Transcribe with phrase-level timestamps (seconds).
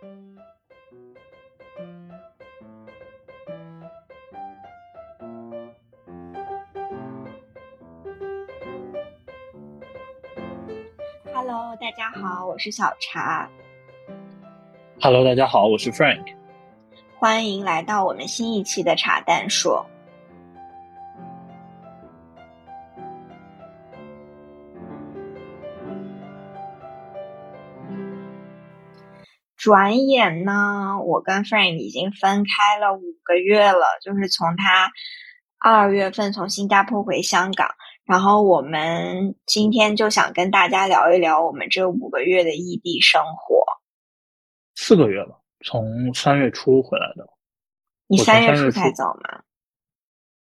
[0.00, 0.14] Hello，
[11.80, 13.50] 大家好，我是小茶。
[15.00, 16.32] Hello，大家好，我是 Frank。
[17.18, 19.84] 欢迎来到我们新一期的茶蛋说。
[29.68, 34.90] 转眼呢，我跟 Frank 已经分开了五个月了，就是从他
[35.58, 37.68] 二月份从新加坡回香港，
[38.06, 43.62] 然后我们今天就想跟大家聊一聊我们这五个月的异地生活。
[44.74, 47.28] 四个月了，从三月初回来的。
[48.06, 49.42] 你三月初初才走吗？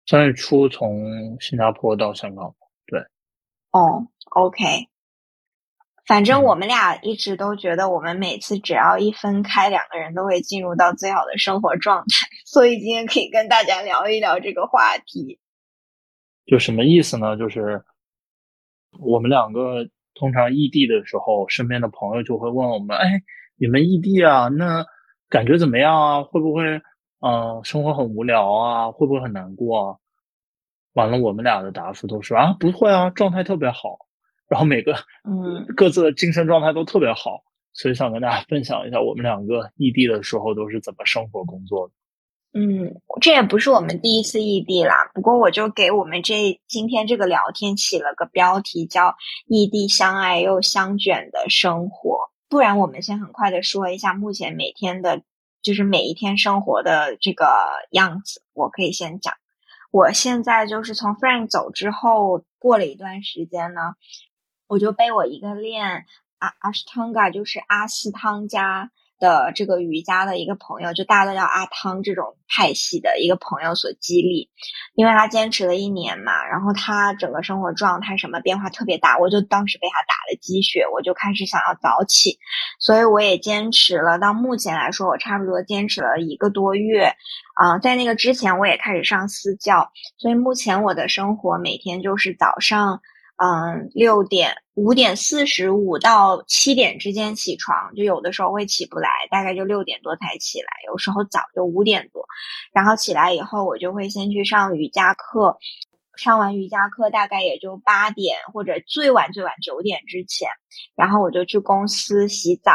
[0.08, 2.54] 三月初从新加坡到香港，
[2.86, 3.00] 对，
[3.72, 4.90] 哦，OK。
[6.08, 12.28] 反正嗯我们俩一直都觉得，我们每次只要一分开，两个人都会进入到最好的生活状态。
[12.46, 15.40] 所以今天可以跟大家聊一聊这个话题。
[16.46, 17.36] 就什么意思呢？
[17.38, 17.84] 就是
[19.00, 23.24] 我们两个通常异地的时候，身边的朋友就会问我们：“哎，
[23.56, 24.48] 你们异地啊？
[24.50, 24.86] 那
[25.28, 26.24] 感觉怎么样啊？
[26.24, 26.64] 会不会
[27.20, 28.92] 嗯、呃生活很无聊啊？
[28.92, 29.98] 会不会很难过啊？”
[30.94, 33.98] 完了，我们俩的答复都是啊，不会啊，状态特别好。
[34.48, 34.94] 然后每个
[35.24, 37.44] 嗯各自的精神状态都特别好，
[37.74, 41.94] 所以想跟大家分享一下我们两个异地的时候都是怎么生活工作的。
[42.58, 45.12] 嗯，这也不是我们第一次异地啦。
[45.14, 52.30] 不过我就给我们这今天这个聊天起了个标题，叫“异地相爱又相卷的生活”。
[52.48, 55.24] 不然，我们先很快的说一下目前每天的，
[55.62, 57.46] 就是每一天生活的这个
[57.92, 58.42] 样子。
[58.54, 59.34] 我可以先讲，
[59.92, 63.82] 我现在就是从 Frank 走之后，过了一段时间呢，
[64.68, 66.06] 我就被我一个练
[66.40, 74.50] 阿阿斯汤嘎，就是阿斯汤加的这个瑜伽的一个朋友，就大家都叫阿汤这种派系的一个朋友所激励，
[74.94, 82.38] 因为他坚持了一年嘛，然后他整个生活状态什么变化特别大，我就当时被他打了鸡血，我就开始想要早起，
[82.80, 84.20] 所以我也坚持了。
[84.20, 87.16] 到目前来说，我差不多坚持了一个多月，
[87.54, 93.02] 啊、在那个之前我也开始上私教，所以目前我的生活每天就是早上。
[93.38, 102.26] 嗯，六点五点四十五到七点之间起床，就有的时候会起不来，大概就六点多才起来，有时候早就五点多。
[102.72, 105.58] 然后起来以后，我就会先去上瑜伽课，
[106.16, 110.48] 上完瑜伽课大概也就八点或者最晚最晚九点之前，
[110.96, 112.72] 然后我就去公司洗澡。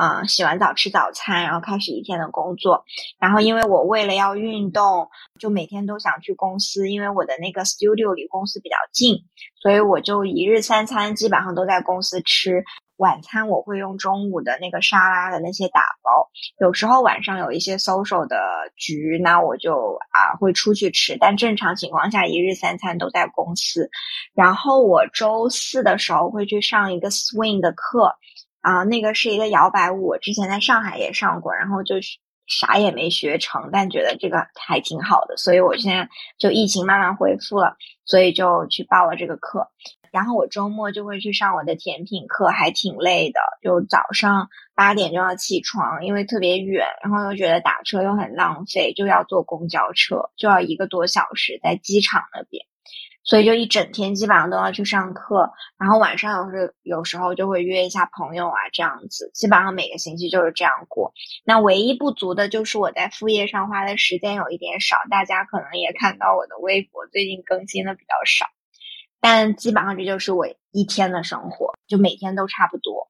[0.00, 2.82] 啊、洗完澡吃早餐，然后开始一天的工作。
[3.18, 5.06] 然后因为我为了要运动，
[5.38, 9.18] 就每天都想去公司，因为我的那个 studio 离公司比较近，
[9.60, 12.64] 所以我就一日三餐基本上都在公司吃。
[12.96, 16.28] 晚餐我会用中午的那个沙拉的那些打包，
[16.60, 18.36] 有时候晚上有一些 social 的
[18.76, 23.88] 局，那我就啊会出去吃，但正常情况下一日三餐都在公司。
[24.34, 28.14] 然后我周四的时候会去上一个 swing 的课，
[28.60, 31.96] 啊，那个是一个摇摆舞，我之前在上海也上过，然后就
[32.46, 39.70] 啥也没学成，但觉得这个还挺好的，所以我现在就疫情慢慢恢复了，所以就去报了这个课。
[40.12, 52.66] 然后我周末就会去上我的甜品课，还挺累的，就早上八点就要起床，因为特别远，然后又觉得打车又很浪费，就要坐公交车，就要一个多小时在机场那边。
[53.22, 61.12] 所以就一整天基本上都要去上课，然后晚上有时有时候就会约一下朋友啊，这样子，基本上每个星期就是这样过。
[61.44, 68.46] 那唯一不足的就是我在副业上花的时间有一点少，大家可能也看到我的微博最近更新的比较少，
[69.20, 73.08] 但基本上这就是我一天的生活，就每天都差不多。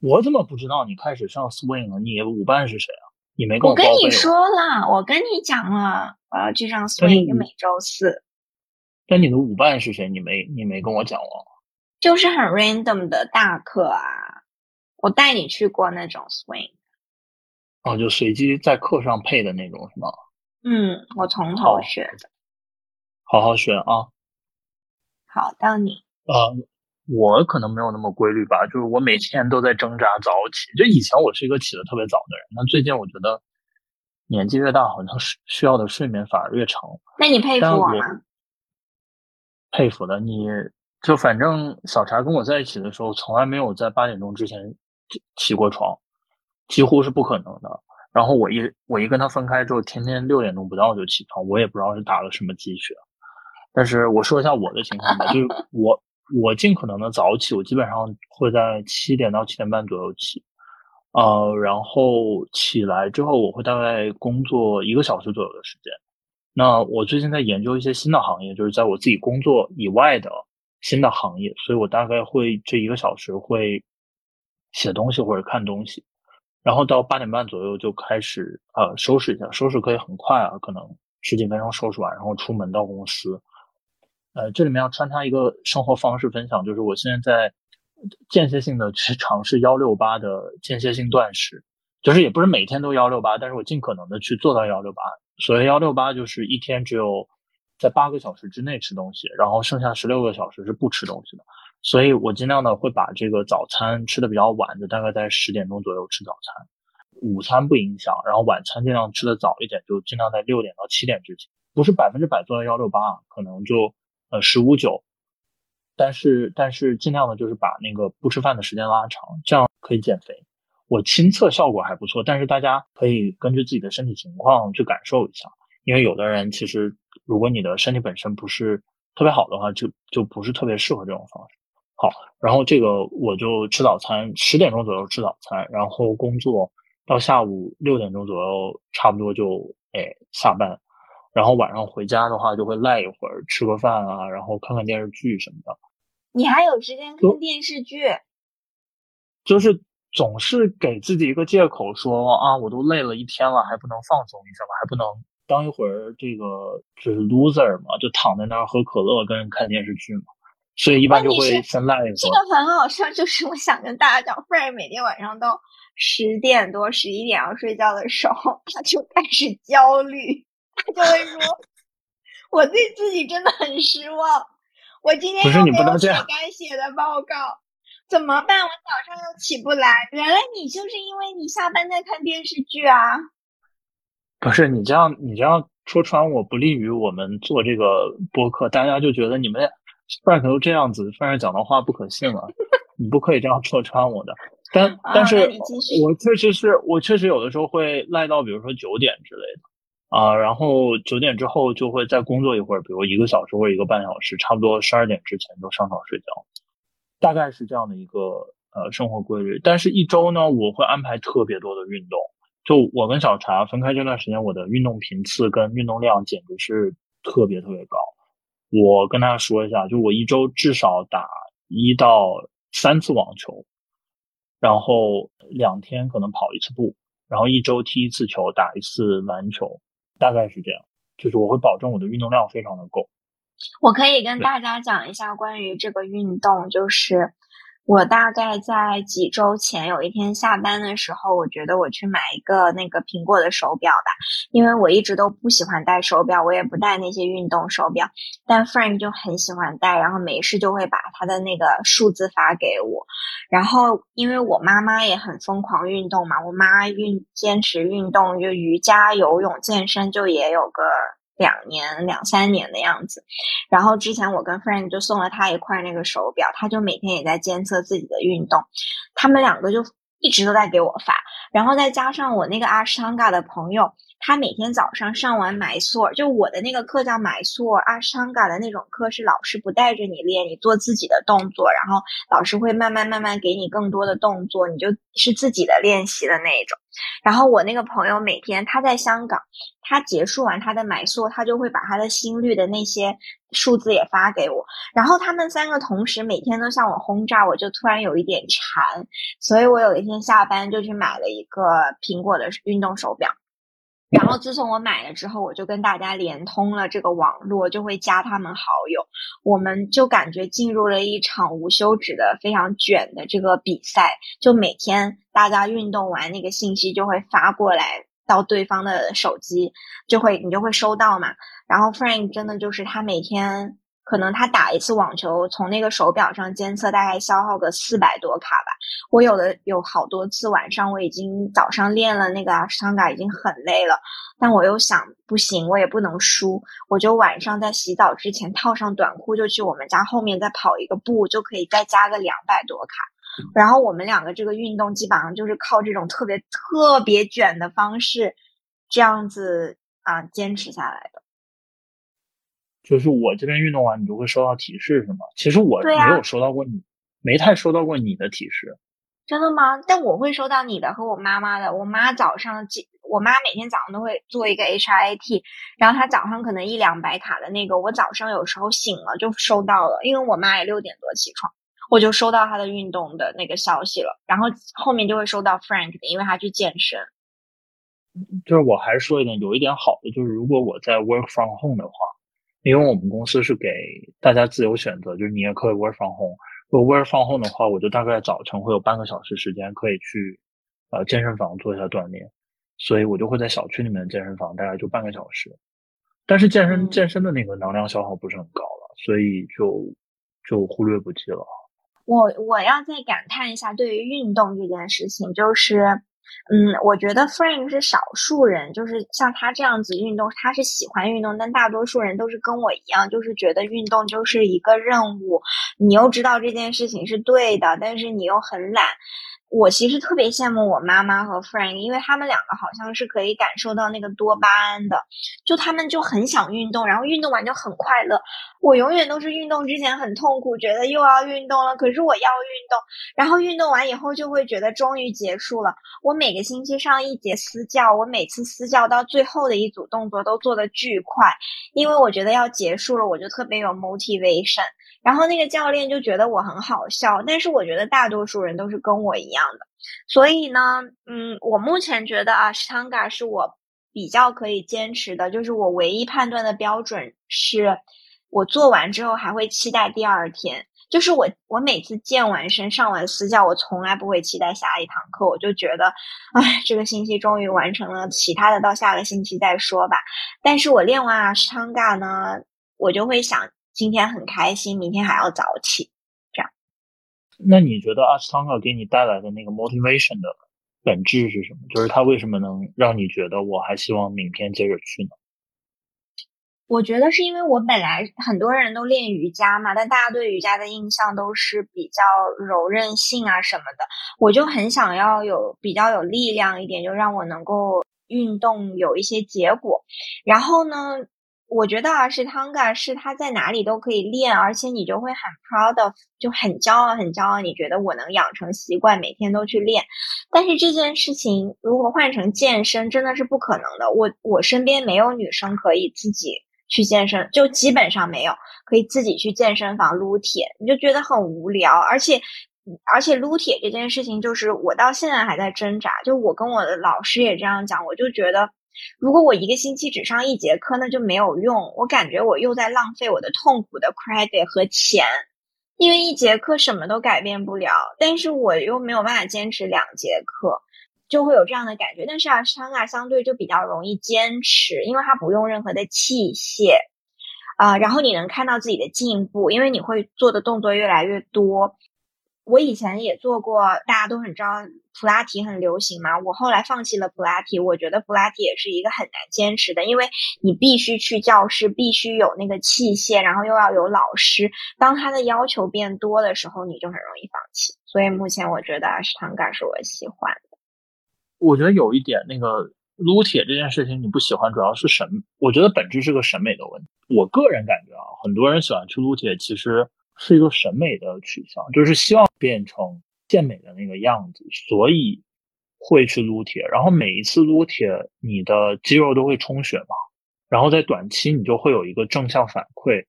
[0.00, 1.98] 我怎么不知道你开始上 swing 了？
[1.98, 3.08] 你舞伴是谁啊？
[3.36, 8.22] 你没跟我跟你说了，我跟你讲了，我要去上 swing，就每周四，
[9.10, 10.08] 但你的舞伴是谁？
[10.08, 11.42] 你没你没跟我讲哦。
[11.98, 13.98] 就是很 random 的大课啊。
[14.98, 16.70] 我带你去过那种 swing。
[17.82, 20.08] 哦，就随机在课上配的那种是吗？
[20.62, 22.30] 嗯，我从头学的。
[23.24, 24.06] 好好学啊。
[25.26, 26.04] 好，到你。
[26.26, 26.54] 呃，
[27.08, 30.72] 我可能没有那么规律吧，就是我每天都在挣扎早起。
[30.78, 33.42] 就以前我是一个起的特别早的人，那最近我觉得
[34.28, 36.80] 年纪越大，好像是需要的睡眠反而越长。
[37.18, 38.20] 那你佩服我吗？
[39.72, 40.46] 佩服的，你
[41.02, 44.58] 就反正小茶跟我在一起的时候，从来没有在八点钟之前
[45.08, 45.96] 起起过床，
[46.68, 47.80] 几乎是不可能的。
[48.12, 52.94] 然后我一我一跟他分开之后，天天六点钟不到就起床，我也不知道是打了什么鸡血。
[53.72, 56.02] 但是我说一下我的情况吧，就是 我
[56.42, 60.42] 我尽可能的早起，我基本上会在七点到七点半左右起，
[61.12, 65.92] 呃，然后起来之后我会大概工作一个小时左右的时间。
[66.52, 70.30] 那我最近在研究一些新的行业，就是在我自己工作以外的
[70.80, 73.84] 新的行业，所以我大概会这一个小时会
[74.72, 76.04] 写东西或者看东西，
[76.62, 80.82] 然后到八点半左右就开始呃收拾一下，收拾可以很快啊，可能
[81.20, 83.40] 十几分钟收拾完，然后出门到公司。
[84.32, 87.54] 呃，这里面要穿插一个生活方式分享，就是我现在在
[88.28, 91.64] 间歇性的去尝试幺六八的间歇性断食，
[92.02, 95.02] 就是也不是每天都幺六八，但是我尽可能的去做到幺六八。
[95.40, 97.28] 所谓幺六八，就是一天只有
[97.78, 101.44] 在八个小时之内吃东西，然后剩下十六个小时是不吃东西的。
[101.82, 106.66] 所以我尽量的会把这个早餐吃的比较晚，就大概在十点钟左右吃早餐，
[107.22, 112.98] 午餐不影响，然后晚餐尽量吃的早一点，就尽量在六点到七点之前，不是百分之百做到幺六八，
[113.28, 113.94] 可能就。
[114.32, 115.02] 呃，十五九，
[115.96, 120.44] 但是但是尽量的就是把那个不吃饭的时间拉长，这样可以减肥。
[120.90, 125.48] 我亲测效果还不错，但是大家可以根据自己的身体情况去感受一下，
[125.84, 128.82] 因为有的人其实如果你的身体本身不是
[129.14, 131.54] 特别好的话，就就不是特别适合这种方式。
[131.94, 132.10] 好，
[132.40, 136.68] 然后这个我就吃早餐，十点钟左右吃早餐，然后工作
[137.06, 140.76] 到下午六点钟左右，差不多就哎下班。
[141.32, 145.78] 然后晚上回家的话，就会赖一会儿，吃个饭啊，然后看看电视剧什么的。
[146.32, 148.00] 你还有时间看电视剧？
[149.44, 149.80] 就是
[150.12, 154.70] 总是给自己一个借口，说啊，我都累了一天了，还不能放松一下吗？
[154.80, 155.06] 还不能
[155.46, 160.24] 当一会儿这个就是 loser 嘛，就躺在那儿喝可乐跟人看电视剧嘛。
[160.76, 161.96] 所以一般就会先赖。
[162.16, 165.46] 这个很好笑，就是我想跟大家讲 e d 每天晚上都
[165.94, 170.46] 十点多、十一点要睡觉的时候，他就开始焦虑。
[170.76, 171.38] 他就会说
[172.50, 174.46] ：“我对自己真的很失望，
[175.02, 177.59] 我今天又没有写该写的报告，
[178.10, 178.60] 怎么办？
[178.60, 179.86] 我早上又起不来。
[180.10, 183.16] 原来你就是因为你下班在看电视剧啊？
[184.40, 188.68] 不是你这样，你这样戳穿我，不利于我们做这个播客。
[188.68, 189.70] 大家就觉得你们
[190.24, 192.48] Frank 都这样子，Frank 讲的话不可信了。
[192.96, 194.34] 你不可以这样戳穿我的。
[194.72, 195.36] 但但是，
[196.02, 199.62] 我确实是我确实有的时候会赖到，比如说九点之类的。”
[200.10, 206.24] 啊，然后九点之后就会再工作一会儿，比如一个小时或者一个半小时，差不多十二点之前就上床睡觉，
[207.20, 208.18] 大概是这样的一个
[208.72, 209.60] 呃生活规律。
[209.62, 212.18] 但是，一周呢，我会安排特别多的运动。
[212.64, 217.98] 就我跟小茶分开这段时间，我的运动频次跟运动量简直是特别特别高。
[218.70, 221.28] 我跟大家说一下，就我一周至少打
[221.68, 223.64] 一到三次网球，
[224.60, 226.94] 然后两天可能跑一次步，
[227.28, 229.80] 然后一周踢一次球，打一次篮球。
[230.18, 230.82] 大概是这样，
[231.16, 233.08] 就是我会保证我的运动量非常的够。
[233.80, 237.32] 我可以跟大家讲一下关于这个运动，就是。
[237.86, 244.12] 我大概在几周前有一天下班的时候，我觉得我去买一个那个苹果的手表吧，
[244.52, 248.06] 因为我一直都不喜欢戴手表，我也不戴那些运动手表，
[248.46, 253.04] 但 Frank 就很喜欢戴，然后没事就会把他的那个数字发给我，
[253.50, 260.82] 然后因为我妈妈也很疯狂运动嘛，我妈运坚持运动就瑜伽、游泳、健身，就也有个。
[261.40, 263.24] 两年两三年的样子，
[263.70, 268.62] 然后之前我跟 friend 就送了他一块那个手表，他就每天也在监测自己的运动，
[269.14, 269.82] 他们两个就
[270.18, 271.14] 一直都在给我发，
[271.50, 273.94] 然后再加上我那个阿斯嘎的朋友。
[274.20, 286.78] 他每天早上上完埋索，就我的那个课叫埋索阿桑嘎的那种课，是老师不带着你练，你做自己的动作，然后老师会慢慢慢慢给你更多的动作，你就是自己的练习的那一种。
[287.22, 289.40] 然后我那个朋友每天他在香港，
[289.80, 293.16] 他结束完他的埋索，他就会把他的心率的那些
[293.52, 299.06] 数字也发给我，然后他们三个同时每天都向我轰炸，我就突然有一点馋，
[299.40, 301.62] 所以我有一天下班就去买了一个
[302.02, 303.30] 苹果的运动手表。
[304.18, 308.62] 然后自从我买了之后，我就跟大家连通了这个网络，就会加他们好
[308.92, 309.06] 友，
[309.44, 314.18] 我们就感觉进入了一场无休止的、非常卷的这个比赛。
[314.40, 319.72] 就每天大家运动完，那个信息就会发过来到对方的手机，
[320.08, 321.28] 就会你就会收到嘛。
[321.68, 323.78] 然后 Frank 真的就是他每天。
[324.10, 328.72] 可能他打一次网球，从那个手表上监测，大概消耗个四百多卡吧。
[329.08, 334.00] 我有的有好多次晚上，我已经早上练了那个阿斯汤嘎，已经很累了，
[334.36, 343.04] 但我又想不行，我也不能输，我就晚上在洗澡之前套上短裤，就去我们家后面再跑一个步，就可以再加个两百多卡。
[343.54, 348.34] 然后我们两个这个运动基本上就是靠这种特别特别卷的方式，
[348.88, 351.22] 这样子啊坚持下来的。
[352.82, 355.18] 就是我这边运动完，你就会收到提示，是吗？
[355.36, 356.82] 其实我没有收到过你，
[357.22, 358.76] 没太收到过你的提示。
[359.26, 359.80] 真的吗？
[359.86, 361.72] 但我会收到你的和我妈妈的。
[361.72, 362.66] 我妈早上
[363.08, 365.42] 我妈每天早上都会做一个 HIIT，
[365.78, 371.52] 然后她早上可能一两百卡的那个，我早上有时候醒了就收到了，因为我妈也六点多起床，
[371.90, 376.98] 我就收到她的运动的那个消息了，然后后面就会收到 Frank 的，因为他去健身。
[378.44, 381.94] 就是我还是说一点，有一点好的就是，如果我在 work from home 的话，
[382.62, 383.68] 因为我们公司是给
[384.20, 386.36] 大家自由选择，就是你也可以 work from home。
[386.68, 390.38] 如果 work from home 的话，我就大概早晨会有半个小时时间可以去
[390.90, 392.30] 呃健身房做一下锻炼，
[392.76, 395.50] 所以我就会在小区里面的健身房，大概就半个小时。
[396.26, 399.82] 但是健身健身的那个能量消耗不是很高了，所以就
[400.48, 401.46] 就忽略不计了。
[402.04, 406.02] 我我要再感叹一下，对于运动这件事情，就是。
[406.52, 415.42] 嗯，我觉得 Frank 是少数人，就是像他这样子运动，他是喜欢运动，但大多数人都是跟我一样，就是觉得运动就是一个任务，
[415.78, 418.84] 你又知道这件事情是对的，但是你又很懒。
[419.50, 425.04] 我其实特别羡慕我妈妈和 Frank，因为他们两个好像是可以感受到那个多巴胺的，
[425.44, 428.20] 就他们就很想运动，然后运动完就很快乐。
[428.60, 432.78] 我永远都是运动之前很痛苦，觉得又要运动了，可是我要运动，
[433.16, 435.74] 然后运动完以后就会觉得终于结束了。
[436.02, 441.26] 我每个星期上一节私教，我每次私教到最后的一组动作都做的巨快，
[441.72, 444.62] 因为我觉得要结束了，我就特别有 motivation。
[445.02, 449.60] 然后那个教练就觉得我很好笑，但是我觉得大多数人都是跟我一样的，
[450.06, 453.56] 所以呢，嗯，我目前觉得啊，Stanga 是我
[453.92, 457.78] 比较可以坚持的，就是我唯一判断的标准是，
[458.28, 465.86] 我做完之后还会期待第二天，就是我我每次健完身上完私教，我从来不会期待下一堂课，我就觉得，
[466.34, 469.96] 哎，这个星期终于完成了，其他的到下个星期再说吧。
[470.42, 472.42] 但是我练完 Stanga 呢，
[472.76, 473.48] 我就会想。
[473.72, 475.90] 今天很开心，明天还要早起，
[476.32, 476.50] 这样。
[477.38, 480.28] 那你觉得阿斯汤克给你带来的那个 motivation 的
[480.82, 481.60] 本质是什么？
[481.74, 485.10] 就是他为什么能让你觉得我还希望明天接着去呢？
[486.66, 492.02] 我觉得是因为我本来很多人都练瑜伽嘛，但大家对瑜伽的印象都是比较
[492.44, 493.84] 柔韧性啊什么的，
[494.18, 499.84] 我就很想要有比较有力量一点，就让我能够运动有一些结果。
[500.24, 500.76] 然后呢？
[501.50, 505.18] 我觉得啊，是 Tanga 是他在哪里都可以练，而且你就会很
[505.50, 507.40] proud of，就很骄傲，很骄傲。
[507.40, 509.82] 你觉得我能养成习惯，每天都去练。
[510.30, 513.90] 但是这件事情如果换成健身，真的是不可能的。
[513.90, 516.34] 我我身边没有女生可以自己
[516.68, 518.32] 去健身，就基本上没有
[518.64, 521.72] 可以自己去健身房撸铁，你就觉得很无聊。
[521.72, 522.20] 而且
[522.94, 525.90] 而且撸铁这件事情，就是我到现在还在挣扎。
[526.04, 528.48] 就我跟我的老师也这样讲，我就觉得。
[528.98, 531.74] 如果我一个星期只上一节课，那就没有用。
[531.76, 535.04] 我感觉我又在浪费我的痛苦的 credit 和钱，
[535.76, 537.70] 因为一节课什么都改变不了。
[537.98, 540.60] 但是我又没有办法坚持两节课，
[541.08, 542.04] 就会有这样的感觉。
[542.06, 546.76] 但是啊，伤啊相对就比较容易坚持，因为它不用任何的器械
[547.56, 551.76] 啊，然后你能看到自己的进步，因为你会做的动作越来越多。
[552.44, 554.48] 我以前也做过，大家都很知道
[555.00, 556.18] 普拉提很流行嘛。
[556.18, 560.04] 我后来放弃了普拉提，我觉得普拉提也是一个很难坚持的，因为
[560.42, 564.50] 你必须去教室，必须有那个器械，然后又要有老师。
[564.78, 567.72] 当他的要求变多的时候，你就很容易放弃。
[567.86, 570.58] 所以目前我觉得阿斯汤嘎是我喜欢的。
[571.38, 576.88] 我觉得有一点，那个撸铁这件事情你不喜欢，主要是审，我觉得本质是个审美的问题。
[577.08, 579.88] 我个人感觉啊，很多人喜欢去撸铁，其实。
[580.22, 585.22] 是一个审美的取向，就是希望变成健美的那个样子，所以
[585.78, 586.66] 会去撸铁。
[586.66, 589.94] 然后每一次撸铁，你的肌肉都会充血嘛，
[590.48, 593.06] 然后在短期你就会有一个正向反馈，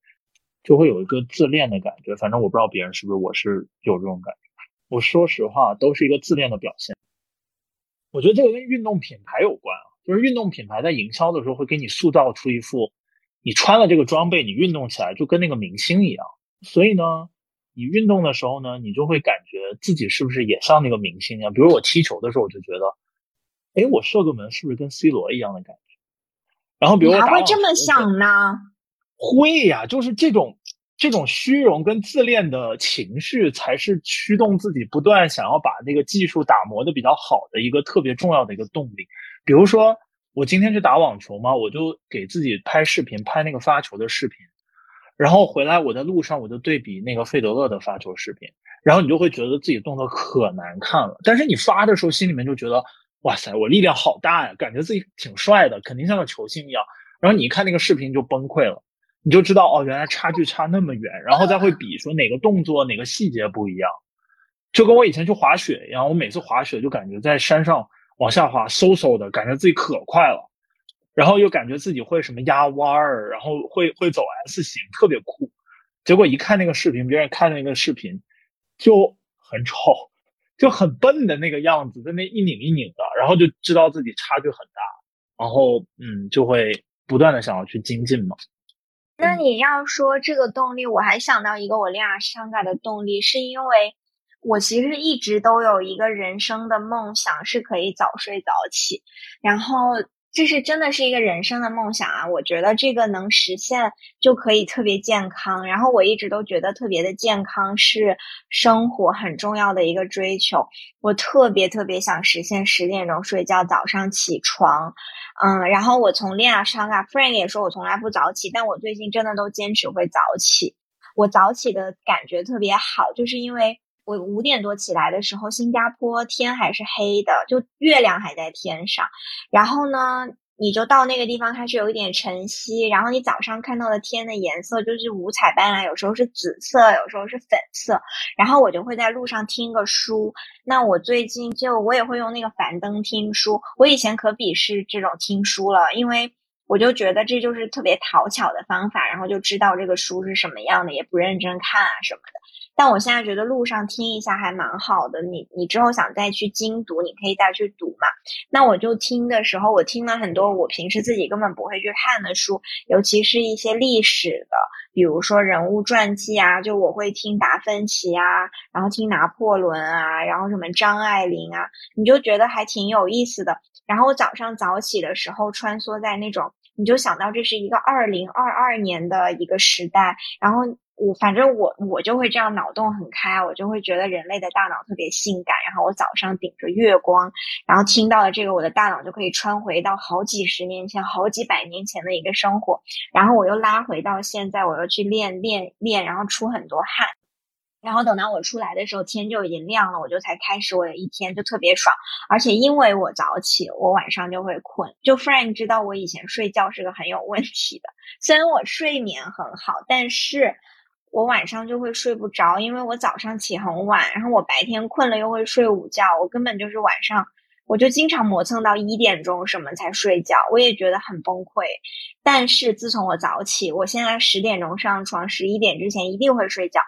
[0.62, 2.16] 就会有一个自恋的感觉。
[2.16, 4.40] 反正我不知道别人是不是，我是有这种感觉。
[4.90, 6.96] 我说实话，都是一个自恋的表现。
[8.12, 12.92] 我觉得这个跟运动品牌有关啊，就是运动品牌在营销的时候会给你塑造出一副，
[13.42, 16.26] 你穿了这个装备，你运动起来就跟那个明星一样。
[16.62, 17.04] 所以呢，
[17.74, 21.54] 你运动的时候呢，你就会感觉自己是不是也像那个明星一样？
[21.54, 22.94] 比如我踢球的时候，我就觉得，
[23.74, 25.82] 哎，我射个门是不是跟 C 罗一样的感觉？
[26.80, 28.56] 然后比如我还会这么想呢？
[29.18, 30.58] 会呀，就是这种
[30.98, 39.08] 这种虚荣跟自恋的情绪，才是驱动自己不断想要把那个技术打磨的比较好的一个特别重要的一个动力。
[39.46, 39.96] 比如说，
[40.34, 44.38] 我今天去打网球嘛，我就给自己拍视频，拍那个发球的视频。
[45.18, 48.50] 然后回来，我在路上我就对比那个费德勒的发球视频，
[48.84, 51.18] 然后你就会觉得自己动作可难看了。
[51.24, 52.84] 但是你发的时候心里面就觉得，
[53.22, 56.84] 哇塞，我力量好大呀，感觉自己挺帅的，肯定像个球星一样。
[57.20, 58.84] 然后你一看那个视频就崩溃了，
[59.24, 61.12] 你就知道哦，原来差距差那么远。
[61.24, 63.90] 然后再会比说哪个动作哪个细节不一样，
[64.74, 67.88] 就跟我以前去滑雪一样，我每次滑雪就感觉在山上。
[68.18, 70.51] 往下滑，嗖嗖的感觉自己可快了，
[71.14, 75.52] 然后又感觉自己会什么压弯儿，然后会会走 S 型，特别酷。
[76.06, 78.22] 结果一看那个视频，别人看那个视频
[78.78, 79.76] 就很丑，
[80.58, 84.82] 就很笨的那个样子，在那一拧一拧的，然后就知道自己差距很大，
[85.38, 88.38] 然后嗯，就会不断的想要去精进嘛。
[89.18, 93.96] 那你要说这个动力，我还想到一个我恋爱伤感的动力，是因为
[94.40, 99.04] 我其实一直都有一个人生的梦想，是可以早睡早起，
[99.42, 99.76] 然后。
[100.34, 102.28] 这是真的是一个人生的梦想啊！
[102.28, 105.68] 我觉得这个能实现就可以特别健康。
[105.68, 108.18] 然后我一直都觉得特别的健康是
[108.50, 110.66] 生活很重要的一个追求。
[111.02, 114.94] 我特别特别想实现十点钟睡觉，早上起床。
[115.44, 120.76] 嗯，然后我从恋爱上啊，Frank 也说我从来不早起，但我最近真的都坚持会早起。
[121.16, 123.80] 我早起的感觉特别好，就是因为
[124.12, 129.06] 我五点多起来的时候，新加坡天还是黑的，就月亮还在天上。
[129.50, 130.28] 然后呢，
[130.58, 132.88] 你就到那个地方，它是有一点晨曦。
[132.88, 138.00] 然后你早上看到的天的颜色就是五彩斑斓，有时候是紫色，有时候是粉色。
[138.38, 140.34] 然后我就会在路上听个书。
[140.64, 143.60] 那我最近就我也会用那个樊登听书。
[143.78, 146.32] 我以前可鄙视这种听书了，因为
[146.68, 152.40] 我就觉得这就是特别讨巧的方法，然后就知道这个书是什么样的，也不认真看啊什么的。
[152.82, 155.22] 但我现在觉得路上听一下还蛮好的。
[155.22, 158.08] 你你之后想再去精读，你可以再去读嘛。
[158.50, 164.58] 那我就听的时候，我听了很多我平时自己根本不会去看的书，尤其是一些历史的，
[164.94, 168.24] 比如说人物传记啊，就我会听达芬奇啊，
[168.74, 173.56] 然后听拿破仑啊，然后什么张爱玲啊，你就觉得还挺有意思的。
[173.86, 180.64] 然后我早上早起的时候，穿梭在那种，你就想到这是一个二零二二年的一个时代，然后。
[181.02, 185.56] 我反正我我就会这样脑洞很开，我就会觉得人类的大脑特别性感。
[185.66, 187.32] 然后我早上顶着月光，
[187.66, 192.84] 然后听到了这个，我的大脑就可以穿回到好几十年前、好几百年前的一个生活。
[193.12, 197.08] 然后我又拉回到现在，我又去练练练，然后出很多汗。
[197.82, 201.96] 然后等到我出来的时候，天就已经亮了，我就才开始我的一天，就特别爽。
[202.30, 204.94] 而且因为我早起，我晚上就会困。
[205.02, 210.56] 就 Frank 知道我以前睡觉是个很有问题的，虽然我睡眠很好，但是。
[211.12, 217.28] 我晚上就会睡不着，因为我早上起很晚，然后我白天困了又会睡午觉，我根本就是晚上
[217.66, 221.66] 我就经常磨蹭到一点钟什么才睡觉，我也觉得很崩溃。
[222.24, 226.80] 但是自从我早起，我现在十点钟上床，十一点之前一定会睡觉，